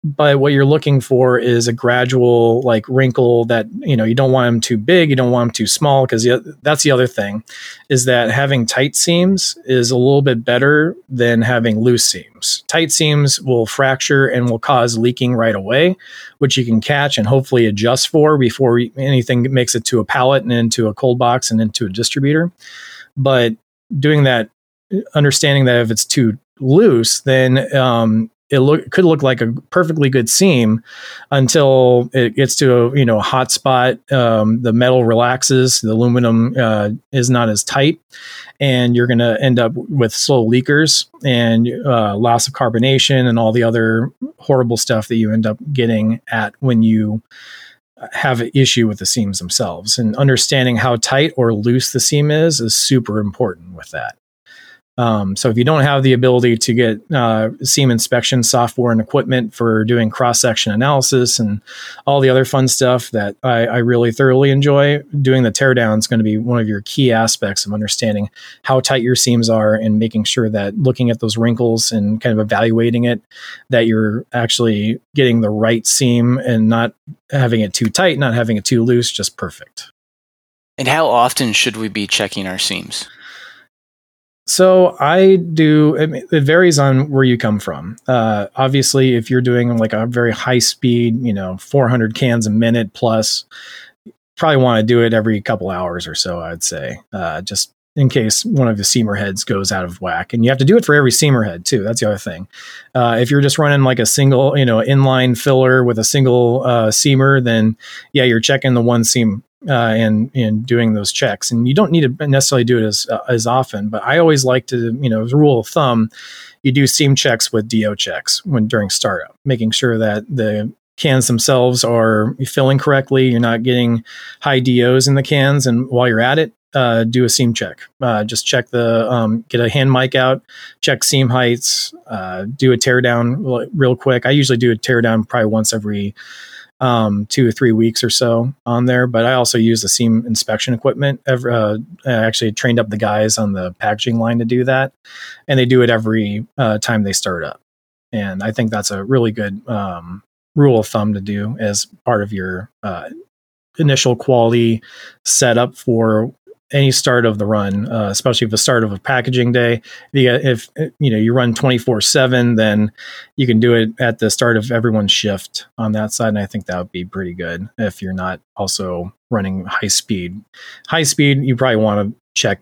[0.04, 4.32] but what you're looking for is a gradual like wrinkle that you know you don't
[4.32, 6.28] want them too big you don't want them too small because
[6.64, 7.44] that's the other thing
[7.90, 12.64] is that having tight seams is a little bit better than having loose seams.
[12.68, 15.96] Tight seams will fracture and will cause leaking right away
[16.40, 20.44] which you can catch and hopefully adjust for before anything makes it to a pallet
[20.44, 22.52] and into a cold box and into a distributor.
[23.16, 23.54] But
[24.00, 24.50] doing that
[25.14, 30.10] understanding that if it's too loose then um, it look could look like a perfectly
[30.10, 30.82] good seam
[31.32, 34.00] until it gets to a you know a hot spot.
[34.12, 38.00] Um, the metal relaxes, the aluminum uh, is not as tight,
[38.60, 43.38] and you're going to end up with slow leakers and uh, loss of carbonation and
[43.38, 47.22] all the other horrible stuff that you end up getting at when you
[48.12, 49.98] have an issue with the seams themselves.
[49.98, 54.17] And understanding how tight or loose the seam is is super important with that.
[54.98, 59.00] Um, so if you don't have the ability to get uh, seam inspection software and
[59.00, 61.62] equipment for doing cross section analysis and
[62.08, 66.08] all the other fun stuff that I, I really thoroughly enjoy, doing the teardown is
[66.08, 68.32] going to be one of your key aspects of understanding
[68.64, 72.38] how tight your seams are and making sure that looking at those wrinkles and kind
[72.38, 73.22] of evaluating it,
[73.70, 76.96] that you're actually getting the right seam and not
[77.32, 79.92] having it too tight, not having it too loose, just perfect.
[80.80, 83.08] And how often should we be checking our seams?
[84.48, 85.96] So I do.
[85.96, 87.98] It, varies on where you come from.
[88.08, 92.50] Uh, obviously, if you're doing like a very high speed, you know, 400 cans a
[92.50, 93.44] minute plus,
[94.38, 96.40] probably want to do it every couple hours or so.
[96.40, 100.32] I'd say, uh, just in case one of the seamer heads goes out of whack,
[100.32, 101.84] and you have to do it for every seamer head too.
[101.84, 102.48] That's the other thing.
[102.96, 106.64] Uh, if you're just running like a single, you know, inline filler with a single
[106.64, 107.76] uh, seamer, then
[108.14, 111.52] yeah, you're checking the one seam uh, and and doing those checks.
[111.52, 113.90] And you don't need to necessarily do it as uh, as often.
[113.90, 116.10] But I always like to, you know, as a rule of thumb,
[116.64, 121.28] you do seam checks with DO checks when during startup, making sure that the cans
[121.28, 123.30] themselves are filling correctly.
[123.30, 124.04] You're not getting
[124.42, 127.82] high DOs in the cans, and while you're at it, uh, do a seam check.
[128.02, 130.44] Uh, just check the um, get a hand mic out,
[130.82, 134.26] check seam heights, uh, do a teardown real quick.
[134.26, 136.14] I usually do a teardown probably once every
[136.80, 139.08] um, two or three weeks or so on there.
[139.08, 141.22] But I also use the seam inspection equipment.
[141.28, 144.94] Every, uh, I actually trained up the guys on the packaging line to do that,
[145.48, 147.62] and they do it every uh, time they start up.
[148.12, 150.24] And I think that's a really good um,
[150.56, 153.10] rule of thumb to do as part of your uh,
[153.78, 154.82] initial quality
[155.26, 156.34] setup for
[156.72, 159.82] any start of the run, uh, especially if the start of a packaging day.
[160.14, 162.92] If you know you run twenty four seven, then
[163.36, 166.46] you can do it at the start of everyone's shift on that side, and I
[166.46, 167.70] think that would be pretty good.
[167.78, 170.42] If you're not also running high speed,
[170.88, 172.62] high speed, you probably want to check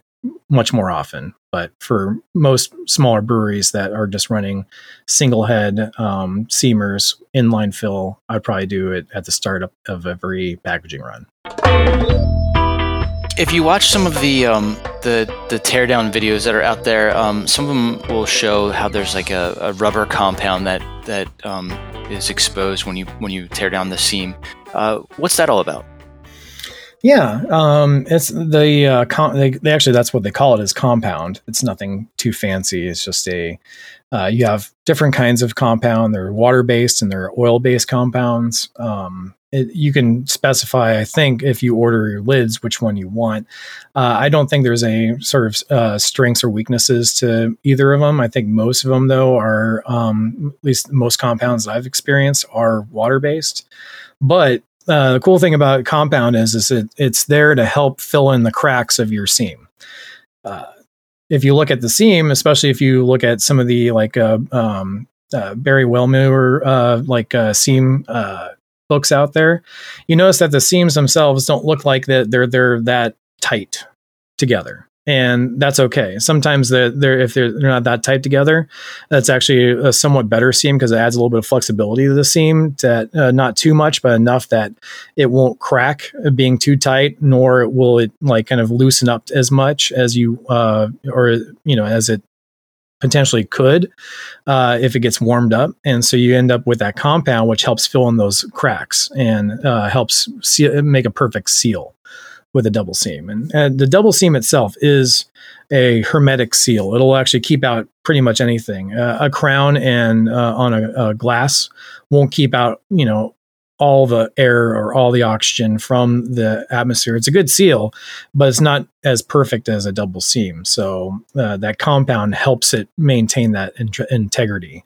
[0.49, 1.33] much more often.
[1.51, 4.65] But for most smaller breweries that are just running
[5.07, 10.57] single head um, seamers inline fill, I'd probably do it at the start of every
[10.63, 12.54] packaging run
[13.37, 17.15] if you watch some of the um, the the teardown videos that are out there,
[17.15, 21.27] um, some of them will show how there's like a, a rubber compound that that
[21.45, 21.71] um,
[22.09, 24.35] is exposed when you when you tear down the seam.
[24.73, 25.85] Uh, what's that all about?
[27.01, 30.73] Yeah, um, it's the uh, com- they, they, actually that's what they call it is
[30.73, 31.41] compound.
[31.47, 32.87] It's nothing too fancy.
[32.87, 33.59] It's just a
[34.11, 36.13] uh, you have different kinds of compound.
[36.13, 38.69] They're water based and they're oil based compounds.
[38.77, 43.07] Um, it, you can specify, I think, if you order your lids, which one you
[43.07, 43.47] want.
[43.95, 48.01] Uh, I don't think there's a sort of uh, strengths or weaknesses to either of
[48.01, 48.19] them.
[48.19, 52.81] I think most of them, though, are um, at least most compounds I've experienced are
[52.91, 53.67] water based.
[54.19, 58.31] But uh, the cool thing about compound is, is it, it's there to help fill
[58.31, 59.67] in the cracks of your seam.
[60.43, 60.65] Uh,
[61.29, 64.17] if you look at the seam, especially if you look at some of the like
[64.17, 68.49] uh, um, uh, Barry Wellmuir uh, like uh, seam uh,
[68.89, 69.63] books out there,
[70.07, 72.31] you notice that the seams themselves don't look like that.
[72.31, 73.85] They're they're that tight
[74.37, 76.17] together and that's okay.
[76.17, 78.67] Sometimes they're, they're if they're, they're not that tight together,
[79.09, 82.13] that's actually a somewhat better seam because it adds a little bit of flexibility to
[82.13, 82.75] the seam.
[82.81, 84.73] That uh, not too much, but enough that
[85.15, 89.51] it won't crack being too tight, nor will it like kind of loosen up as
[89.51, 92.23] much as you uh, or you know as it
[93.01, 93.91] potentially could
[94.47, 95.71] uh, if it gets warmed up.
[95.83, 99.63] And so you end up with that compound, which helps fill in those cracks and
[99.65, 101.93] uh, helps make a perfect seal
[102.55, 103.29] with a double seam.
[103.29, 105.25] And, and, the double seam itself is
[105.71, 106.95] a hermetic seal.
[106.95, 108.93] It'll actually keep out pretty much anything.
[108.93, 111.69] Uh, a crown and uh, on a, a, glass
[112.09, 113.35] won't keep out, you know,
[113.77, 117.17] all the air or all the oxygen from the atmosphere.
[117.17, 117.93] It's a good seal,
[118.33, 120.63] but it's not as perfect as a double seam.
[120.63, 124.85] So uh, that compound helps it maintain that in- integrity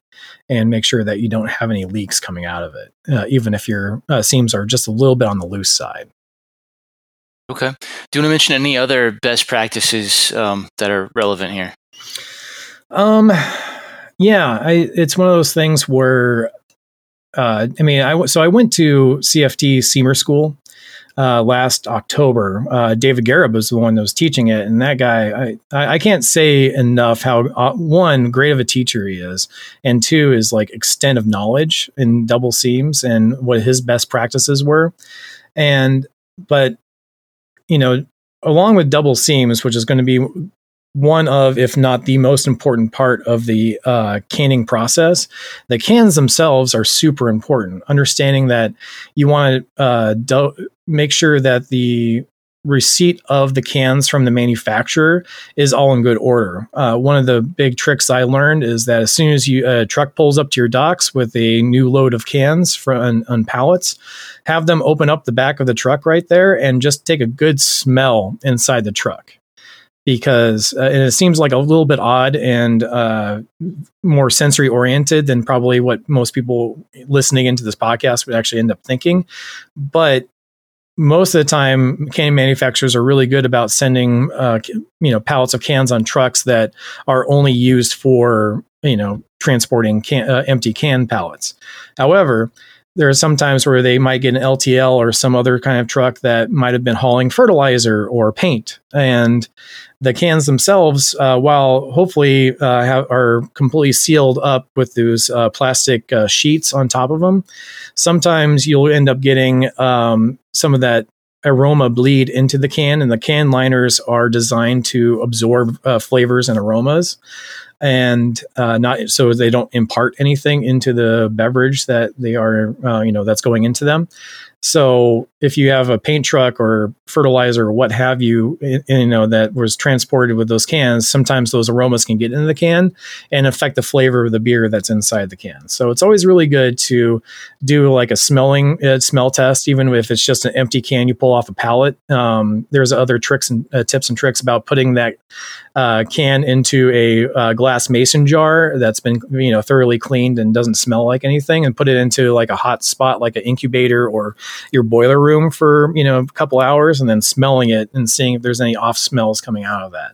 [0.50, 3.54] and make sure that you don't have any leaks coming out of it, uh, even
[3.54, 6.10] if your uh, seams are just a little bit on the loose side.
[7.50, 7.72] Okay.
[8.12, 11.74] Do you want to mention any other best practices um, that are relevant here?
[12.92, 13.32] Um,
[14.20, 16.52] yeah, I, it's one of those things where,
[17.36, 20.58] uh, I mean, I so I went to CFT Seamer School
[21.18, 22.66] uh, last October.
[22.70, 26.00] Uh, David Garib was the one that was teaching it, and that guy, I, I
[26.00, 29.48] can't say enough how uh, one great of a teacher he is,
[29.84, 34.64] and two is like extent of knowledge in double seams and what his best practices
[34.64, 34.94] were,
[35.56, 36.06] and
[36.48, 36.78] but
[37.70, 38.06] you know,
[38.44, 40.20] along with double seams, which is going to be
[40.94, 45.28] one of, if not the most important part of the uh, canning process,
[45.68, 47.84] the cans themselves are super important.
[47.88, 48.74] Understanding that
[49.16, 52.26] you want to uh, do- make sure that the
[52.66, 56.68] receipt of the cans from the manufacturer is all in good order.
[56.74, 59.86] Uh, one of the big tricks I learned is that as soon as you a
[59.86, 63.98] truck pulls up to your docks with a new load of cans from on, pallets,
[64.46, 67.26] have them open up the back of the truck right there and just take a
[67.26, 69.34] good smell inside the truck
[70.06, 73.42] because uh, it seems like a little bit odd and uh,
[74.04, 78.72] more sensory oriented than probably what most people listening into this podcast would actually end
[78.72, 79.26] up thinking.
[79.78, 80.28] But
[81.00, 85.54] most of the time, can manufacturers are really good about sending uh, you know pallets
[85.54, 86.74] of cans on trucks that
[87.08, 91.54] are only used for you know transporting can, uh, empty can pallets.
[91.98, 92.52] However,
[92.98, 95.88] there are some times where they might get an LTL or some other kind of
[95.88, 99.48] truck that might have been hauling fertilizer or paint, and
[100.02, 105.50] the cans themselves, uh, while hopefully uh, have, are completely sealed up with those uh,
[105.50, 107.44] plastic uh, sheets on top of them,
[107.96, 111.06] sometimes you'll end up getting um, some of that
[111.46, 116.48] aroma bleed into the can, and the can liners are designed to absorb uh, flavors
[116.48, 117.18] and aromas
[117.82, 122.76] and uh, not so they don't impart anything into the beverage that they are
[123.06, 124.08] you know that's going into them
[124.62, 129.26] so if you have a paint truck or fertilizer or what have you, you know,
[129.26, 132.94] that was transported with those cans, sometimes those aromas can get into the can
[133.32, 135.70] and affect the flavor of the beer that's inside the can.
[135.70, 137.24] So it's always really good to
[137.64, 141.16] do like a smelling uh, smell test, even if it's just an empty can you
[141.16, 141.98] pull off a pallet.
[142.10, 145.16] Um, there's other tricks and uh, tips and tricks about putting that
[145.76, 150.54] uh, can into a uh, glass mason jar that's been you know thoroughly cleaned and
[150.54, 154.08] doesn't smell like anything, and put it into like a hot spot like an incubator
[154.08, 154.36] or
[154.72, 158.34] your boiler room for you know a couple hours, and then smelling it and seeing
[158.36, 160.14] if there's any off smells coming out of that.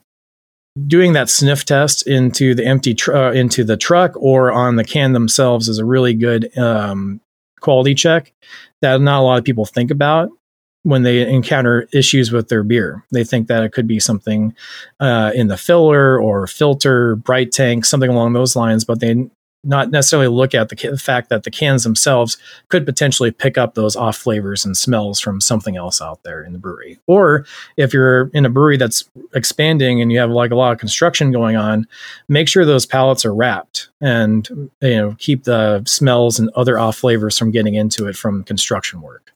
[0.87, 4.83] Doing that sniff test into the empty tr- uh, into the truck or on the
[4.83, 7.21] can themselves is a really good um,
[7.61, 8.33] quality check
[8.81, 10.29] that not a lot of people think about
[10.85, 13.03] when they encounter issues with their beer.
[13.11, 14.53] They think that it could be something
[14.99, 19.27] uh, in the filler or filter, bright tank, something along those lines, but they
[19.63, 22.37] not necessarily look at the, the fact that the cans themselves
[22.69, 26.53] could potentially pick up those off flavors and smells from something else out there in
[26.53, 26.99] the brewery.
[27.07, 30.77] Or if you're in a brewery that's expanding and you have like a lot of
[30.77, 31.87] construction going on,
[32.29, 34.47] make sure those pallets are wrapped and
[34.81, 39.01] you know keep the smells and other off flavors from getting into it from construction
[39.01, 39.31] work.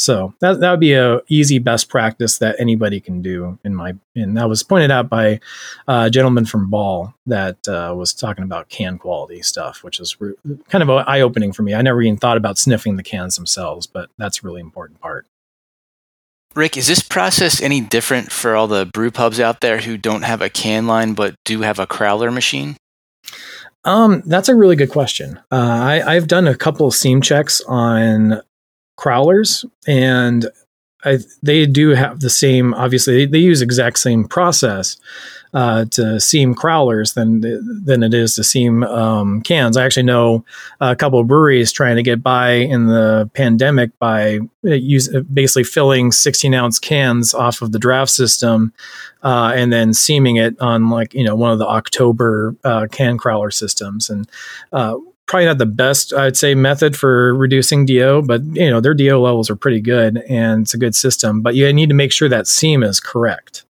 [0.00, 3.58] So that that would be a easy best practice that anybody can do.
[3.64, 5.40] In my and that was pointed out by
[5.86, 10.34] a gentleman from Ball that uh, was talking about can quality stuff, which is re-
[10.68, 11.74] kind of eye opening for me.
[11.74, 15.26] I never even thought about sniffing the cans themselves, but that's a really important part.
[16.54, 20.22] Rick, is this process any different for all the brew pubs out there who don't
[20.22, 22.76] have a can line but do have a crowler machine?
[23.84, 25.38] Um, that's a really good question.
[25.52, 28.42] Uh, I, I've done a couple of seam checks on
[29.00, 30.46] crowlers and
[31.02, 34.98] I, they do have the same obviously they, they use exact same process
[35.52, 37.40] uh, to seam crowlers than
[37.84, 39.76] than it is to seam um, cans.
[39.76, 40.44] I actually know
[40.80, 45.64] a couple of breweries trying to get by in the pandemic by uh, use, basically
[45.64, 48.72] filling 16 ounce cans off of the draft system
[49.22, 53.18] uh, and then seaming it on like you know one of the Oktober uh, can
[53.18, 54.30] crowler systems and
[54.72, 54.96] uh,
[55.30, 59.16] probably not the best, I'd say, method for reducing DO, but you know their DO
[59.16, 61.40] levels are pretty good and it's a good system.
[61.40, 63.64] But you need to make sure that seam is correct,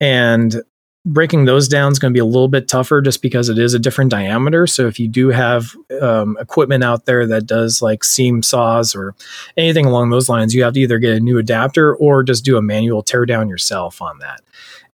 [0.00, 0.62] and
[1.04, 3.74] breaking those down is going to be a little bit tougher just because it is
[3.74, 4.68] a different diameter.
[4.68, 9.14] So if you do have um, equipment out there that does like seam saws or
[9.56, 12.56] anything along those lines, you have to either get a new adapter or just do
[12.56, 14.40] a manual tear down yourself on that.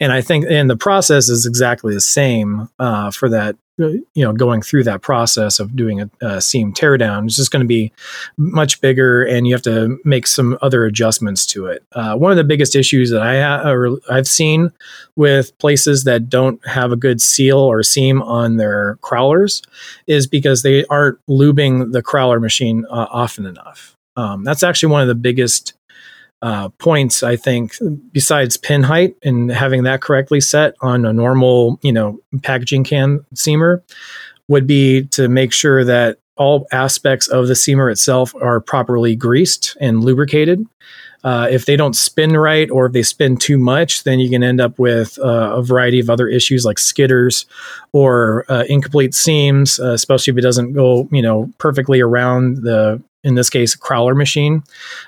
[0.00, 4.32] And I think, and the process is exactly the same uh, for that you know
[4.32, 7.92] going through that process of doing a, a seam teardown is just going to be
[8.36, 11.84] much bigger and you have to make some other adjustments to it.
[11.92, 14.70] Uh, one of the biggest issues that i ha- or i've seen
[15.16, 19.62] with places that don't have a good seal or seam on their crowlers
[20.06, 23.96] is because they aren't lubing the crowler machine uh, often enough.
[24.16, 25.74] Um, that's actually one of the biggest
[26.42, 27.76] uh, points, I think,
[28.12, 33.24] besides pin height and having that correctly set on a normal, you know, packaging can
[33.34, 33.82] seamer,
[34.48, 39.76] would be to make sure that all aspects of the seamer itself are properly greased
[39.80, 40.64] and lubricated.
[41.22, 44.42] Uh, if they don't spin right or if they spin too much, then you can
[44.42, 47.44] end up with uh, a variety of other issues like skidders
[47.92, 53.02] or uh, incomplete seams, uh, especially if it doesn't go, you know, perfectly around the
[53.24, 54.62] in this case, a crowler machine,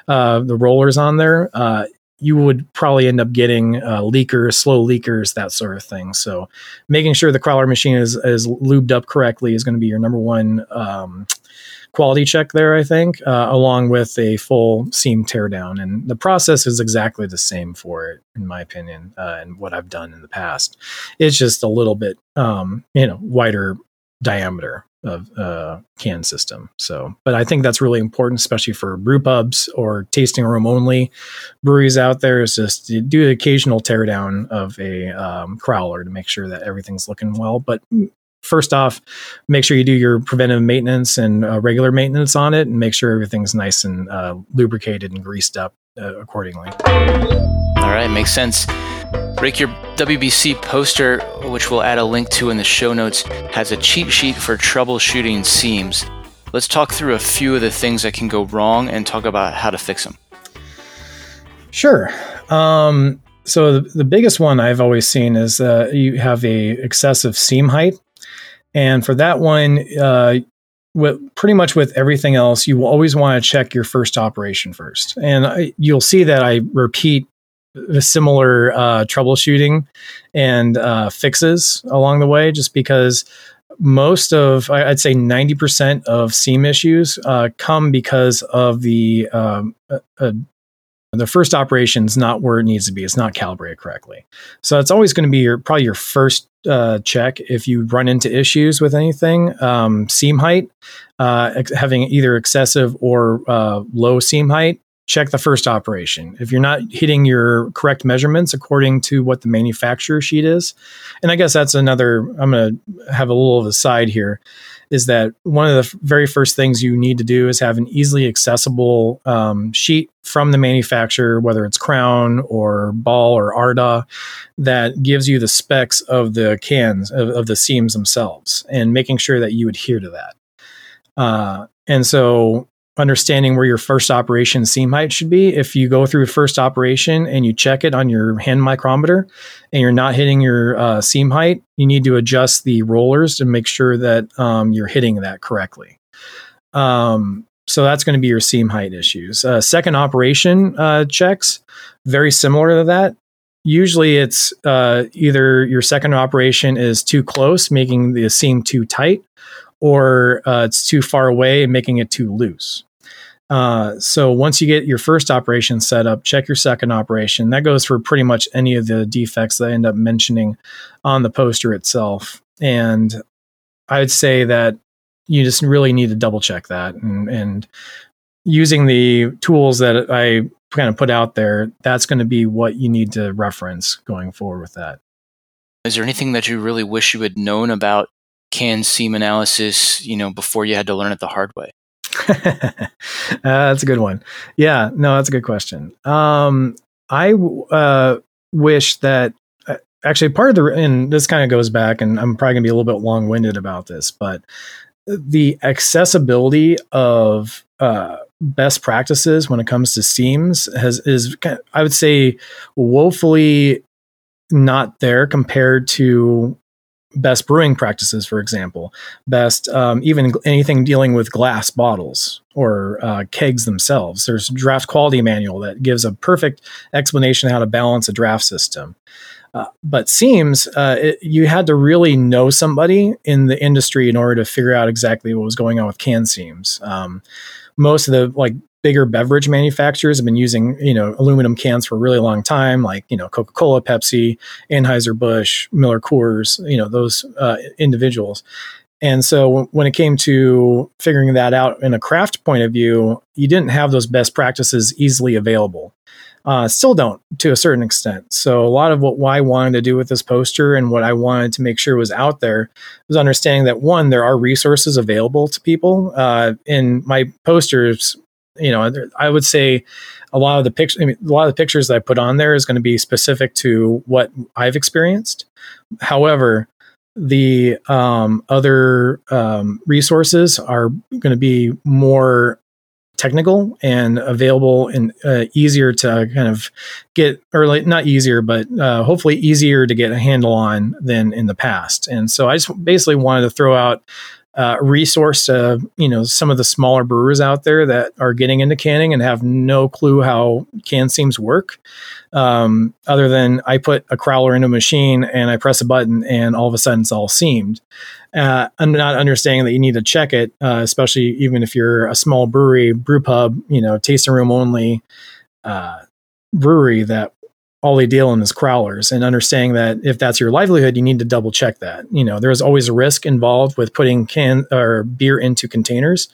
[0.08, 1.86] uh, the rollers on there, uh,
[2.18, 6.14] you would probably end up getting uh, leakers, slow leakers, that sort of thing.
[6.14, 6.48] So,
[6.88, 9.98] making sure the crowler machine is, is lubed up correctly is going to be your
[9.98, 11.26] number one um,
[11.92, 15.82] quality check there, I think, uh, along with a full seam teardown.
[15.82, 19.74] And the process is exactly the same for it, in my opinion, uh, and what
[19.74, 20.76] I've done in the past.
[21.18, 23.76] It's just a little bit, um, you know, wider
[24.22, 26.70] diameter of uh, can system.
[26.78, 31.10] So, but I think that's really important, especially for brew pubs or tasting room only
[31.62, 32.42] breweries out there.
[32.42, 37.08] Is just do the occasional teardown of a um, crowler to make sure that everything's
[37.08, 37.58] looking well.
[37.58, 37.82] But
[38.42, 39.00] first off,
[39.48, 42.94] make sure you do your preventive maintenance and uh, regular maintenance on it, and make
[42.94, 46.70] sure everything's nice and uh, lubricated and greased up uh, accordingly.
[46.84, 48.66] All right, makes sense.
[49.42, 51.18] Rick, your WBC poster,
[51.50, 54.56] which we'll add a link to in the show notes, has a cheat sheet for
[54.56, 56.06] troubleshooting seams.
[56.52, 59.54] Let's talk through a few of the things that can go wrong and talk about
[59.54, 60.16] how to fix them.
[61.72, 62.08] Sure.
[62.50, 67.36] Um, so the, the biggest one I've always seen is uh, you have a excessive
[67.36, 67.98] seam height,
[68.74, 70.34] and for that one, uh,
[70.94, 74.72] with, pretty much with everything else, you will always want to check your first operation
[74.72, 77.26] first, and I, you'll see that I repeat
[78.00, 79.86] similar uh, troubleshooting
[80.34, 83.24] and uh, fixes along the way, just because
[83.78, 89.98] most of I'd say 90% of seam issues uh, come because of the um, uh,
[90.18, 90.32] uh,
[91.12, 93.04] the first operation is not where it needs to be.
[93.04, 94.24] It's not calibrated correctly.
[94.62, 98.08] So it's always going to be your probably your first uh, check if you run
[98.08, 99.60] into issues with anything.
[99.62, 100.70] Um, seam height,
[101.18, 103.42] having either excessive or
[103.92, 106.36] low seam height check the first operation.
[106.40, 110.74] If you're not hitting your correct measurements according to what the manufacturer sheet is,
[111.22, 114.40] and I guess that's another, I'm going to have a little of a side here,
[114.90, 117.88] is that one of the very first things you need to do is have an
[117.88, 124.04] easily accessible um, sheet from the manufacturer, whether it's Crown or Ball or Ardagh,
[124.58, 129.16] that gives you the specs of the cans, of, of the seams themselves, and making
[129.16, 130.34] sure that you adhere to that.
[131.16, 132.68] Uh, and so
[132.98, 135.54] understanding where your first operation seam height should be.
[135.54, 139.26] If you go through first operation and you check it on your hand micrometer
[139.72, 143.44] and you're not hitting your uh, seam height, you need to adjust the rollers to
[143.44, 145.98] make sure that um, you're hitting that correctly.
[146.74, 149.44] Um, so that's going to be your seam height issues.
[149.44, 151.60] Uh, second operation uh, checks,
[152.04, 153.16] very similar to that.
[153.64, 159.22] Usually it's uh, either your second operation is too close, making the seam too tight,
[159.82, 162.84] or uh, it's too far away and making it too loose.
[163.50, 167.50] Uh, so once you get your first operation set up, check your second operation.
[167.50, 170.56] That goes for pretty much any of the defects that I end up mentioning
[171.04, 172.40] on the poster itself.
[172.60, 173.12] And
[173.88, 174.78] I would say that
[175.26, 177.68] you just really need to double check that and, and
[178.44, 182.76] using the tools that I kind of put out there, that's going to be what
[182.76, 185.00] you need to reference going forward with that.
[185.84, 188.08] Is there anything that you really wish you had known about
[188.52, 191.72] can seam analysis, you know, before you had to learn it the hard way?
[192.28, 192.90] uh,
[193.42, 194.22] that's a good one.
[194.56, 195.92] Yeah, no, that's a good question.
[196.04, 196.76] Um,
[197.10, 198.18] I uh,
[198.52, 199.32] wish that
[199.66, 202.64] uh, actually part of the and this kind of goes back, and I'm probably gonna
[202.64, 204.42] be a little bit long winded about this, but
[205.06, 211.36] the accessibility of uh, best practices when it comes to seams has is
[211.72, 212.38] I would say
[212.76, 213.82] woefully
[214.50, 216.56] not there compared to
[217.16, 218.92] best brewing practices, for example,
[219.26, 224.26] best um, even anything dealing with glass bottles or uh, kegs themselves.
[224.26, 228.96] There's draft quality manual that gives a perfect explanation how to balance a draft system.
[229.54, 234.16] Uh, but seams, uh, it, you had to really know somebody in the industry in
[234.16, 236.80] order to figure out exactly what was going on with can seams.
[236.82, 237.22] Um,
[237.76, 241.94] most of the like bigger beverage manufacturers have been using you know aluminum cans for
[241.94, 244.36] a really long time like you know coca-cola pepsi
[244.70, 248.42] anheuser-busch miller coors you know those uh, individuals
[249.00, 253.22] and so when it came to figuring that out in a craft point of view
[253.34, 255.94] you didn't have those best practices easily available
[256.44, 258.32] uh, still don't to a certain extent.
[258.32, 261.12] So a lot of what I wanted to do with this poster and what I
[261.12, 262.70] wanted to make sure was out there
[263.08, 266.12] was understanding that one, there are resources available to people.
[266.16, 268.16] Uh, in my posters,
[268.56, 269.84] you know, I would say
[270.32, 272.18] a lot of the pictures, I mean, a lot of the pictures that I put
[272.18, 275.46] on there is going to be specific to what I've experienced.
[276.00, 276.68] However,
[277.14, 282.58] the um, other um, resources are going to be more
[283.18, 286.70] technical and available and uh, easier to kind of
[287.14, 291.46] get, like, not easier, but uh, hopefully easier to get a handle on than in
[291.46, 292.08] the past.
[292.08, 294.02] And so I just basically wanted to throw out
[294.54, 298.60] uh, resource to you know some of the smaller brewers out there that are getting
[298.60, 301.80] into canning and have no clue how can seams work.
[302.32, 306.24] Um, other than I put a crowler in a machine and I press a button
[306.24, 307.80] and all of a sudden it's all seamed.
[308.34, 312.06] Uh, I'm not understanding that you need to check it, uh, especially even if you're
[312.06, 315.02] a small brewery, brew pub, you know, tasting room only
[315.64, 315.98] uh,
[316.54, 317.34] brewery that
[317.82, 321.18] all they deal in is crowlers and understanding that if that's your livelihood, you need
[321.18, 322.04] to double check that.
[322.12, 326.28] You know, there's always a risk involved with putting can or beer into containers.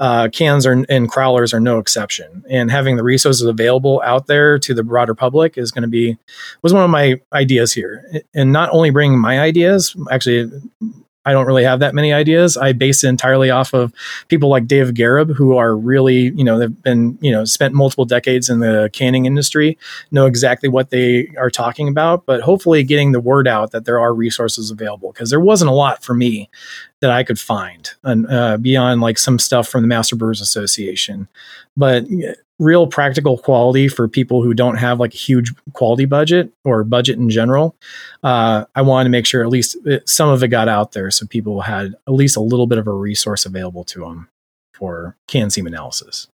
[0.00, 2.44] Uh, cans are, and crowlers are no exception.
[2.50, 6.18] And having the resources available out there to the broader public is going to be
[6.62, 8.04] was one of my ideas here.
[8.34, 10.50] And not only bringing my ideas, actually
[11.28, 12.56] I don't really have that many ideas.
[12.56, 13.92] I base it entirely off of
[14.28, 18.06] people like Dave Gareb, who are really, you know, they've been, you know, spent multiple
[18.06, 19.76] decades in the canning industry,
[20.10, 24.00] know exactly what they are talking about, but hopefully getting the word out that there
[24.00, 26.48] are resources available because there wasn't a lot for me
[27.00, 31.28] that I could find and uh, beyond like some stuff from the Master Brewers Association.
[31.76, 32.06] But
[32.58, 37.18] real practical quality for people who don't have like a huge quality budget or budget
[37.18, 37.76] in general.
[38.22, 41.10] Uh, I wanted to make sure at least it, some of it got out there
[41.10, 44.28] so people had at least a little bit of a resource available to them
[44.72, 46.28] for can seam analysis.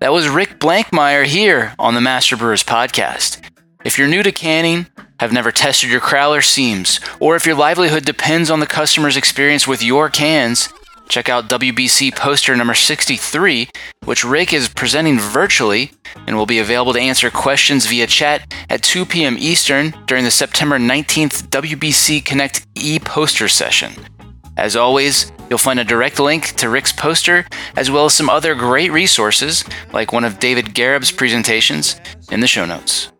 [0.00, 3.42] That was Rick Blankmeyer here on the Master Brewers podcast.
[3.84, 4.86] If you're new to canning,
[5.20, 9.66] have never tested your crowler seams, or if your livelihood depends on the customer's experience
[9.66, 10.68] with your cans,
[11.08, 13.68] Check out WBC poster number 63,
[14.04, 15.92] which Rick is presenting virtually
[16.26, 19.36] and will be available to answer questions via chat at 2 p.m.
[19.38, 23.92] Eastern during the September 19th WBC Connect e poster session.
[24.56, 27.46] As always, you'll find a direct link to Rick's poster,
[27.76, 32.00] as well as some other great resources, like one of David Gareb's presentations,
[32.30, 33.12] in the show notes.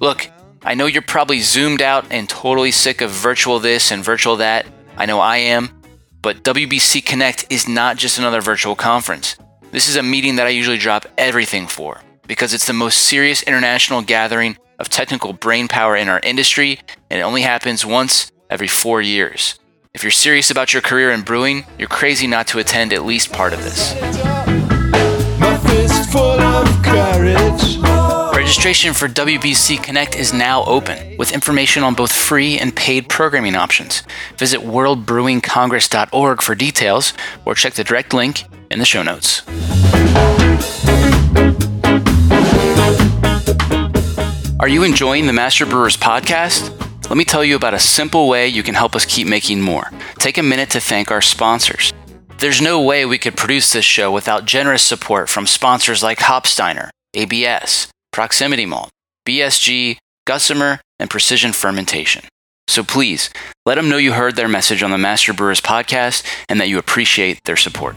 [0.00, 0.30] Look,
[0.62, 4.66] I know you're probably zoomed out and totally sick of virtual this and virtual that.
[4.96, 5.70] I know I am.
[6.24, 9.36] But WBC Connect is not just another virtual conference.
[9.72, 13.42] This is a meeting that I usually drop everything for because it's the most serious
[13.42, 18.68] international gathering of technical brain power in our industry, and it only happens once every
[18.68, 19.58] four years.
[19.92, 23.30] If you're serious about your career in brewing, you're crazy not to attend at least
[23.30, 23.92] part of this.
[28.44, 33.56] Registration for WBC Connect is now open with information on both free and paid programming
[33.56, 34.02] options.
[34.36, 37.14] Visit worldbrewingcongress.org for details
[37.46, 39.40] or check the direct link in the show notes.
[44.60, 46.68] Are you enjoying the Master Brewers podcast?
[47.08, 49.90] Let me tell you about a simple way you can help us keep making more.
[50.18, 51.94] Take a minute to thank our sponsors.
[52.38, 56.90] There's no way we could produce this show without generous support from sponsors like Hopsteiner,
[57.14, 58.90] ABS, Proximity Malt,
[59.26, 62.22] BSG, Gussamer, and Precision Fermentation.
[62.68, 63.28] So please,
[63.66, 66.78] let them know you heard their message on the Master Brewers podcast and that you
[66.78, 67.96] appreciate their support.